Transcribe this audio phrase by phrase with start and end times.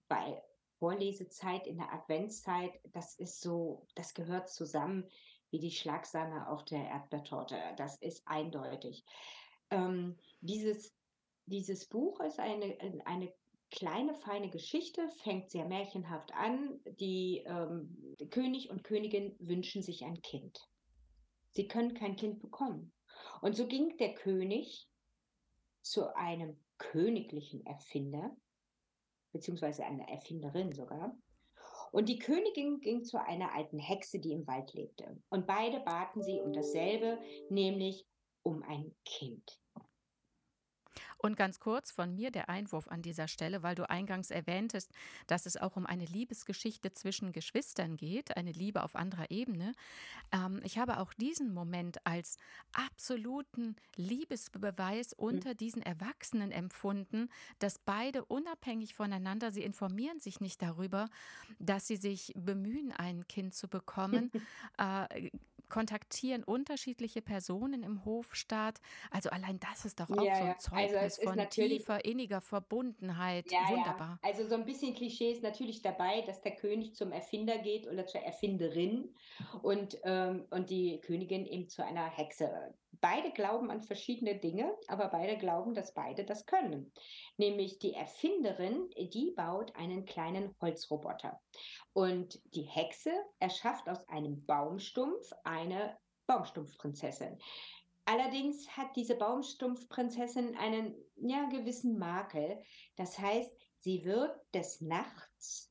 [0.08, 0.42] Weil
[0.78, 5.08] Vorlesezeit in der Adventszeit, das ist so, das gehört zusammen
[5.50, 7.56] wie die Schlagsahne auf der Erdbeertorte.
[7.76, 9.04] Das ist eindeutig.
[9.70, 10.94] Ähm, dieses,
[11.46, 13.32] dieses Buch ist eine, eine
[13.70, 16.80] kleine, feine Geschichte, fängt sehr märchenhaft an.
[17.00, 20.68] Die ähm, König und Königin wünschen sich ein Kind.
[21.50, 22.92] Sie können kein Kind bekommen.
[23.40, 24.88] Und so ging der König
[25.82, 28.36] zu einem königlichen Erfinder,
[29.32, 31.16] beziehungsweise einer Erfinderin sogar.
[31.90, 35.20] Und die Königin ging zu einer alten Hexe, die im Wald lebte.
[35.30, 37.18] Und beide baten sie um dasselbe,
[37.48, 38.06] nämlich
[38.42, 39.58] um ein Kind.
[41.18, 44.92] Und ganz kurz von mir der Einwurf an dieser Stelle, weil du eingangs erwähntest,
[45.26, 49.72] dass es auch um eine Liebesgeschichte zwischen Geschwistern geht, eine Liebe auf anderer Ebene.
[50.32, 52.36] Ähm, ich habe auch diesen Moment als
[52.72, 55.18] absoluten Liebesbeweis hm.
[55.18, 57.28] unter diesen Erwachsenen empfunden,
[57.58, 61.08] dass beide unabhängig voneinander, sie informieren sich nicht darüber,
[61.58, 64.30] dass sie sich bemühen, ein Kind zu bekommen.
[64.78, 65.30] äh,
[65.68, 68.80] kontaktieren unterschiedliche Personen im Hofstaat.
[69.10, 72.40] Also allein das ist doch auch ja, so ein also Zeugnis also von tiefer, inniger
[72.40, 73.50] Verbundenheit.
[73.50, 74.18] Ja, Wunderbar.
[74.22, 74.28] Ja.
[74.28, 78.06] Also so ein bisschen Klischee ist natürlich dabei, dass der König zum Erfinder geht oder
[78.06, 79.14] zur Erfinderin
[79.62, 82.74] und, ähm, und die Königin eben zu einer Hexe.
[83.00, 86.92] Beide glauben an verschiedene Dinge, aber beide glauben, dass beide das können.
[87.36, 91.40] Nämlich die Erfinderin, die baut einen kleinen Holzroboter.
[91.92, 95.96] Und die Hexe erschafft aus einem Baumstumpf eine
[96.26, 97.38] Baumstumpfprinzessin.
[98.04, 102.62] Allerdings hat diese Baumstumpfprinzessin einen ja, gewissen Makel.
[102.96, 105.70] Das heißt, sie wird des Nachts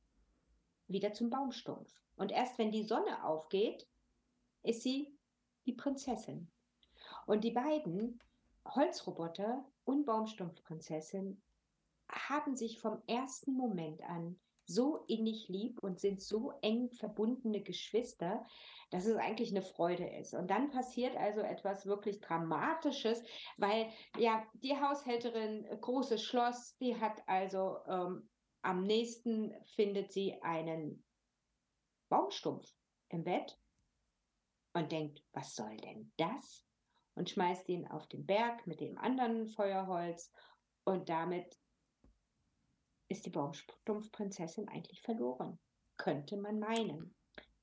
[0.86, 1.92] wieder zum Baumstumpf.
[2.16, 3.86] Und erst wenn die Sonne aufgeht,
[4.62, 5.16] ist sie
[5.66, 6.50] die Prinzessin.
[7.28, 8.18] Und die beiden,
[8.64, 11.42] Holzroboter und Baumstumpfprinzessin,
[12.10, 18.46] haben sich vom ersten Moment an so innig lieb und sind so eng verbundene Geschwister,
[18.90, 20.32] dass es eigentlich eine Freude ist.
[20.32, 23.22] Und dann passiert also etwas wirklich Dramatisches,
[23.58, 28.26] weil ja die Haushälterin, großes Schloss, die hat also ähm,
[28.62, 31.04] am nächsten findet sie einen
[32.08, 32.72] Baumstumpf
[33.10, 33.58] im Bett
[34.72, 36.67] und denkt, was soll denn das?
[37.18, 40.30] Und schmeißt ihn auf den Berg mit dem anderen Feuerholz
[40.84, 41.58] und damit
[43.08, 45.58] ist die Baumstumpfprinzessin eigentlich verloren.
[45.96, 47.16] Könnte man meinen.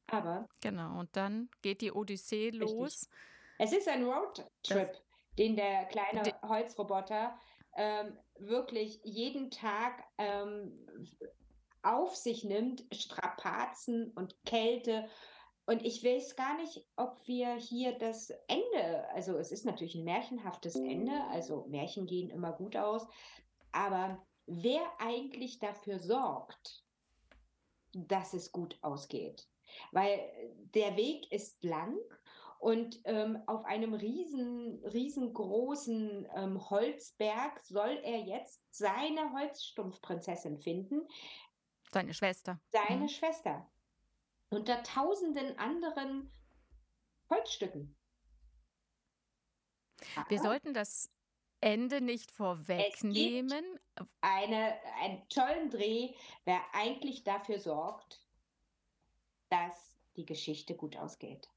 [0.07, 0.50] Aber.
[0.62, 2.69] Genau, und dann geht die Odyssee richtig.
[2.69, 3.10] los.
[3.57, 5.02] Es ist ein Roadtrip,
[5.38, 7.40] den der kleine die, Holzroboter
[7.78, 10.86] ähm, wirklich jeden Tag ähm,
[11.81, 15.08] auf sich nimmt, Strapazen und Kälte.
[15.67, 20.03] Und ich weiß gar nicht, ob wir hier das Ende, also es ist natürlich ein
[20.03, 23.07] märchenhaftes Ende, also Märchen gehen immer gut aus,
[23.71, 26.85] aber wer eigentlich dafür sorgt,
[27.94, 29.47] dass es gut ausgeht.
[29.91, 30.19] Weil
[30.75, 31.98] der Weg ist lang
[32.60, 41.07] und ähm, auf einem riesen, riesengroßen ähm, Holzberg soll er jetzt seine Holzstumpfprinzessin finden.
[41.91, 42.60] Seine Schwester.
[42.72, 43.10] Seine mhm.
[43.10, 43.67] Schwester.
[44.50, 46.32] Unter tausenden anderen
[47.30, 47.96] Holzstücken.
[50.30, 51.10] Wir sollten das
[51.62, 53.64] Ende nicht vorwegnehmen.
[54.22, 56.14] Eine, einen tollen Dreh,
[56.46, 58.22] der eigentlich dafür sorgt,
[59.50, 61.50] dass die Geschichte gut ausgeht.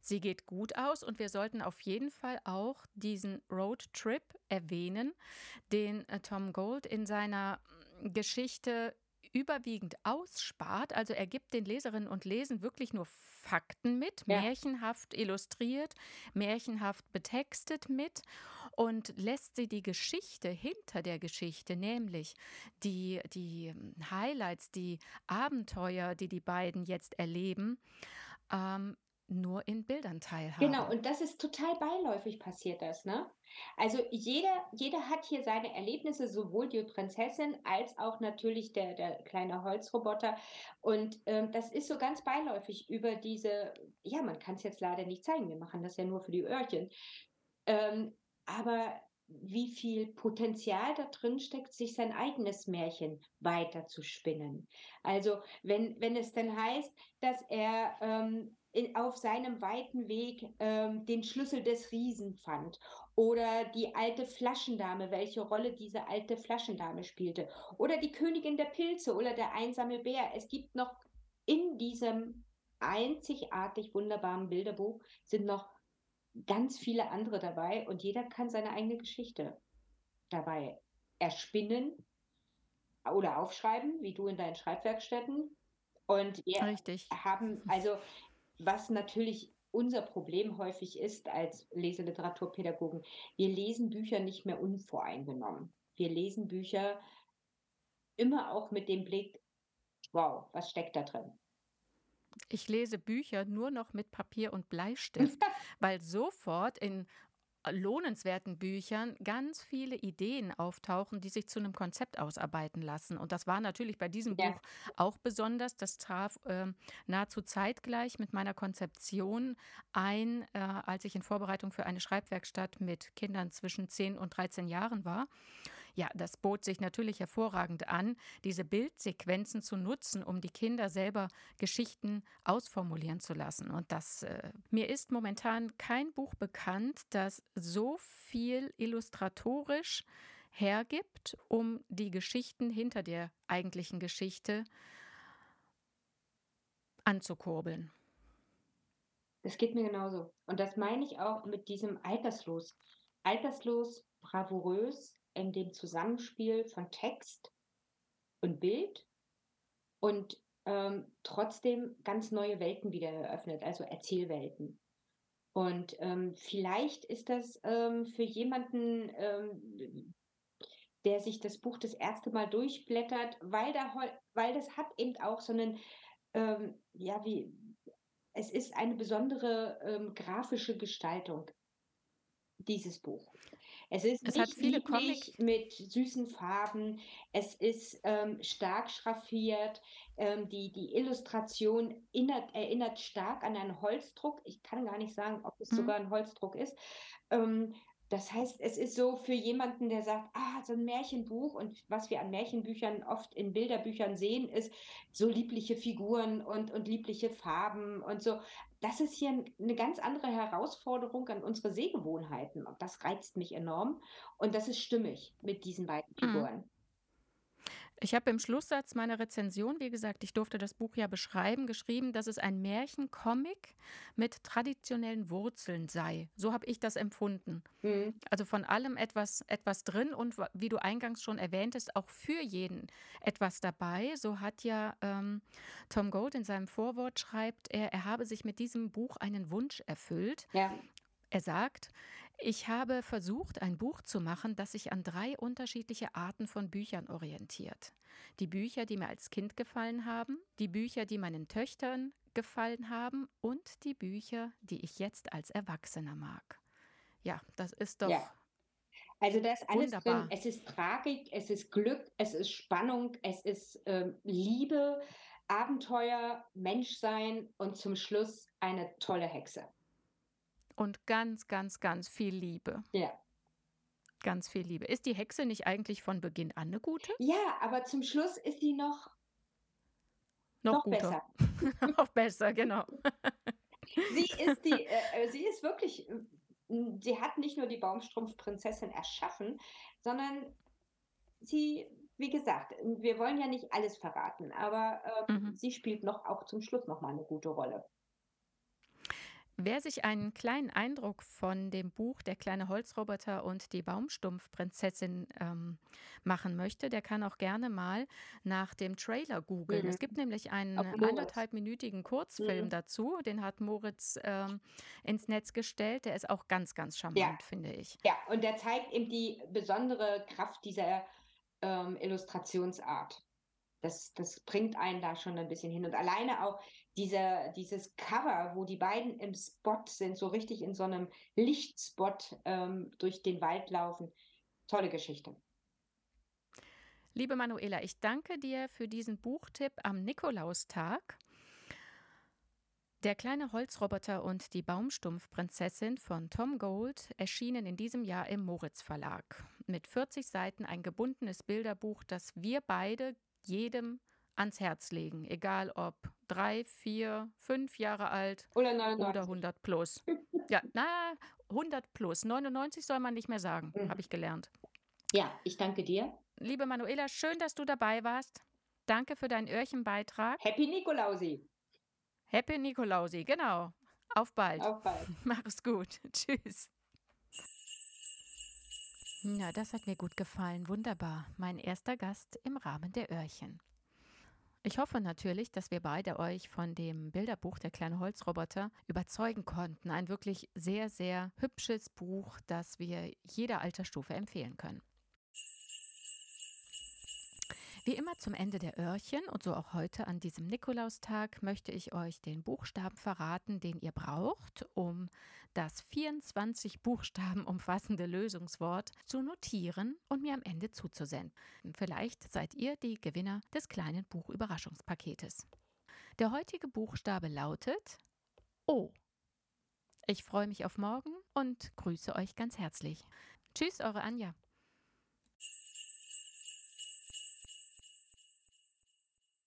[0.00, 5.12] Sie geht gut aus und wir sollten auf jeden Fall auch diesen Roadtrip erwähnen,
[5.72, 7.58] den äh, Tom Gold in seiner
[8.02, 8.94] Geschichte
[9.32, 10.94] überwiegend ausspart.
[10.94, 14.40] Also er gibt den Leserinnen und Lesern wirklich nur Fakten mit, ja.
[14.40, 15.94] märchenhaft illustriert,
[16.34, 18.22] märchenhaft betextet mit
[18.72, 22.34] und lässt sie die Geschichte hinter der Geschichte, nämlich
[22.82, 23.74] die, die
[24.10, 27.78] Highlights, die Abenteuer, die die beiden jetzt erleben,
[28.52, 28.96] ähm,
[29.28, 30.66] nur in Bildern teilhaben.
[30.66, 33.28] Genau, und das ist total beiläufig passiert das, ne?
[33.76, 39.22] Also jeder, jeder hat hier seine Erlebnisse, sowohl die Prinzessin als auch natürlich der, der
[39.22, 40.36] kleine Holzroboter.
[40.80, 45.06] Und ähm, das ist so ganz beiläufig über diese, ja, man kann es jetzt leider
[45.06, 46.90] nicht zeigen, wir machen das ja nur für die Öhrchen.
[47.66, 48.14] Ähm,
[48.44, 54.68] aber wie viel Potenzial da drin steckt, sich sein eigenes Märchen weiter zu spinnen.
[55.02, 61.06] Also wenn, wenn es dann heißt, dass er ähm, in, auf seinem weiten Weg ähm,
[61.06, 62.78] den Schlüssel des Riesen fand.
[63.14, 67.48] Oder die alte Flaschendame, welche Rolle diese alte Flaschendame spielte.
[67.78, 70.30] Oder die Königin der Pilze oder der einsame Bär.
[70.34, 70.94] Es gibt noch
[71.46, 72.44] in diesem
[72.78, 75.70] einzigartig wunderbaren Bilderbuch sind noch
[76.46, 79.58] ganz viele andere dabei und jeder kann seine eigene Geschichte
[80.28, 80.78] dabei
[81.18, 82.04] erspinnen
[83.10, 85.56] oder aufschreiben, wie du in deinen Schreibwerkstätten.
[86.06, 87.08] Und wir Richtig.
[87.10, 87.96] haben, also
[88.58, 93.02] was natürlich unser Problem häufig ist als Leseliteraturpädagogen,
[93.36, 95.72] wir lesen Bücher nicht mehr unvoreingenommen.
[95.96, 97.00] Wir lesen Bücher
[98.16, 99.38] immer auch mit dem Blick,
[100.12, 101.30] wow, was steckt da drin?
[102.48, 105.38] Ich lese Bücher nur noch mit Papier und Bleistift,
[105.80, 107.06] weil sofort in
[107.70, 113.18] lohnenswerten Büchern ganz viele Ideen auftauchen, die sich zu einem Konzept ausarbeiten lassen.
[113.18, 114.50] Und das war natürlich bei diesem ja.
[114.50, 114.60] Buch
[114.96, 115.76] auch besonders.
[115.76, 116.66] Das traf äh,
[117.06, 119.56] nahezu zeitgleich mit meiner Konzeption
[119.92, 124.68] ein, äh, als ich in Vorbereitung für eine Schreibwerkstatt mit Kindern zwischen 10 und 13
[124.68, 125.28] Jahren war.
[125.96, 131.28] Ja, das bot sich natürlich hervorragend an, diese Bildsequenzen zu nutzen, um die Kinder selber
[131.56, 133.70] Geschichten ausformulieren zu lassen.
[133.70, 140.04] Und das äh, mir ist momentan kein Buch bekannt, das so viel illustratorisch
[140.50, 144.64] hergibt, um die Geschichten hinter der eigentlichen Geschichte
[147.04, 147.90] anzukurbeln.
[149.42, 150.34] Das geht mir genauso.
[150.44, 152.76] Und das meine ich auch mit diesem Alterslos.
[153.22, 157.52] Alterslos, bravourös, in dem Zusammenspiel von Text
[158.40, 159.06] und Bild
[160.00, 164.80] und ähm, trotzdem ganz neue Welten wieder eröffnet, also Erzählwelten.
[165.54, 170.14] Und ähm, vielleicht ist das ähm, für jemanden, ähm,
[171.06, 173.94] der sich das Buch das erste Mal durchblättert, weil, da,
[174.34, 175.78] weil das hat eben auch so einen,
[176.34, 177.56] ähm, ja, wie,
[178.34, 181.50] es ist eine besondere ähm, grafische Gestaltung,
[182.58, 183.32] dieses Buch.
[183.88, 186.98] Es ist es hat viele Comic mit süßen Farben.
[187.32, 189.80] Es ist ähm, stark schraffiert.
[190.16, 194.40] Ähm, die, die Illustration erinnert, erinnert stark an einen Holzdruck.
[194.44, 195.76] Ich kann gar nicht sagen, ob es mhm.
[195.76, 196.76] sogar ein Holzdruck ist.
[197.30, 197.74] Ähm,
[198.08, 202.08] das heißt, es ist so für jemanden, der sagt, ah, so ein Märchenbuch und was
[202.08, 204.72] wir an Märchenbüchern oft in Bilderbüchern sehen, ist
[205.12, 208.38] so liebliche Figuren und, und liebliche Farben und so.
[208.80, 214.00] Das ist hier eine ganz andere Herausforderung an unsere Sehgewohnheiten und das reizt mich enorm
[214.38, 216.26] und das ist stimmig mit diesen beiden mhm.
[216.26, 216.56] Figuren.
[216.58, 216.75] Mhm.
[218.00, 222.12] Ich habe im Schlusssatz meiner Rezension, wie gesagt, ich durfte das Buch ja beschreiben, geschrieben,
[222.12, 223.74] dass es ein Märchencomic
[224.16, 226.28] mit traditionellen Wurzeln sei.
[226.36, 227.62] So habe ich das empfunden.
[227.80, 228.14] Mhm.
[228.30, 232.86] Also von allem etwas, etwas drin und wie du eingangs schon erwähntest, auch für jeden
[233.22, 234.14] etwas dabei.
[234.16, 235.40] So hat ja ähm,
[235.88, 239.82] Tom Gold in seinem Vorwort schreibt, er, er habe sich mit diesem Buch einen Wunsch
[239.86, 240.46] erfüllt.
[240.52, 240.70] Ja.
[241.30, 241.88] Er sagt,
[242.38, 247.08] ich habe versucht, ein Buch zu machen, das sich an drei unterschiedliche Arten von Büchern
[247.08, 247.92] orientiert.
[248.40, 253.28] Die Bücher, die mir als Kind gefallen haben, die Bücher, die meinen Töchtern gefallen haben
[253.40, 256.60] und die Bücher, die ich jetzt als Erwachsener mag.
[257.22, 258.10] Ja, das ist doch.
[258.10, 258.30] Ja.
[259.18, 260.20] Also da ist alles Wunderbar.
[260.20, 260.28] drin.
[260.30, 265.02] Es ist Tragik, es ist Glück, es ist Spannung, es ist äh, Liebe,
[265.48, 269.66] Abenteuer, Menschsein und zum Schluss eine tolle Hexe.
[270.76, 272.84] Und ganz, ganz, ganz viel Liebe.
[272.92, 273.18] Ja.
[274.20, 274.84] Ganz viel Liebe.
[274.84, 277.12] Ist die Hexe nicht eigentlich von Beginn an eine gute?
[277.18, 279.10] Ja, aber zum Schluss ist sie noch,
[280.62, 281.22] noch, noch besser.
[281.98, 282.84] noch besser, genau.
[284.14, 286.06] sie ist die, äh, äh, sie ist wirklich,
[287.00, 289.58] sie hat nicht nur die Baumstrumpfprinzessin erschaffen,
[290.00, 290.54] sondern
[291.40, 291.86] sie,
[292.18, 295.54] wie gesagt, wir wollen ja nicht alles verraten, aber äh, mhm.
[295.54, 297.84] sie spielt noch auch zum Schluss noch mal eine gute Rolle.
[299.58, 305.78] Wer sich einen kleinen Eindruck von dem Buch Der kleine Holzroboter und die Baumstumpfprinzessin ähm,
[306.24, 308.06] machen möchte, der kann auch gerne mal
[308.44, 309.84] nach dem Trailer googeln.
[309.84, 309.88] Mhm.
[309.88, 312.70] Es gibt nämlich einen anderthalbminütigen Kurzfilm mhm.
[312.70, 314.60] dazu, den hat Moritz ähm,
[315.04, 316.04] ins Netz gestellt.
[316.04, 317.38] Der ist auch ganz, ganz charmant, ja.
[317.42, 317.96] finde ich.
[318.04, 321.06] Ja, und der zeigt eben die besondere Kraft dieser
[321.62, 323.22] ähm, Illustrationsart.
[323.80, 325.86] Das, das bringt einen da schon ein bisschen hin.
[325.86, 326.60] Und alleine auch
[326.96, 332.36] dieser, dieses Cover, wo die beiden im Spot sind, so richtig in so einem Lichtspot
[332.44, 334.10] ähm, durch den Wald laufen.
[334.66, 335.36] Tolle Geschichte.
[337.14, 341.18] Liebe Manuela, ich danke dir für diesen Buchtipp am Nikolaustag.
[343.04, 348.82] Der kleine Holzroboter und die Baumstumpfprinzessin von Tom Gold erschienen in diesem Jahr im Moritz
[348.82, 349.44] Verlag.
[349.66, 354.00] Mit 40 Seiten ein gebundenes Bilderbuch, das wir beide jedem
[354.36, 355.94] ans Herz legen, egal ob
[356.28, 359.06] drei, vier, fünf Jahre alt oder, 99.
[359.08, 360.04] oder 100 plus.
[360.48, 361.14] ja, na,
[361.48, 362.24] 100 plus.
[362.24, 363.88] 99 soll man nicht mehr sagen, mhm.
[363.88, 364.50] habe ich gelernt.
[365.12, 366.12] Ja, ich danke dir.
[366.38, 368.44] Liebe Manuela, schön, dass du dabei warst.
[368.86, 370.44] Danke für deinen Öhrchenbeitrag.
[370.44, 371.48] Happy Nikolausi.
[372.26, 373.72] Happy Nikolausi, genau.
[374.14, 374.62] Auf bald.
[374.62, 375.06] Auf bald.
[375.24, 376.00] Mach es gut.
[376.12, 376.70] Tschüss.
[379.22, 380.68] Na, das hat mir gut gefallen.
[380.68, 381.26] Wunderbar.
[381.36, 383.60] Mein erster Gast im Rahmen der Öhrchen.
[384.66, 389.92] Ich hoffe natürlich, dass wir beide euch von dem Bilderbuch Der kleine Holzroboter überzeugen konnten.
[389.92, 394.82] Ein wirklich sehr, sehr hübsches Buch, das wir jeder Altersstufe empfehlen können.
[397.86, 401.94] Wie immer zum Ende der Öhrchen und so auch heute an diesem Nikolaustag möchte ich
[401.94, 405.08] euch den Buchstaben verraten, den ihr braucht, um
[405.54, 411.32] das 24 Buchstaben umfassende Lösungswort zu notieren und mir am Ende zuzusenden.
[411.78, 415.46] Vielleicht seid ihr die Gewinner des kleinen Buchüberraschungspaketes.
[416.18, 417.98] Der heutige Buchstabe lautet
[418.66, 418.90] O.
[420.08, 423.06] Ich freue mich auf morgen und grüße euch ganz herzlich.
[423.54, 424.34] Tschüss, eure Anja.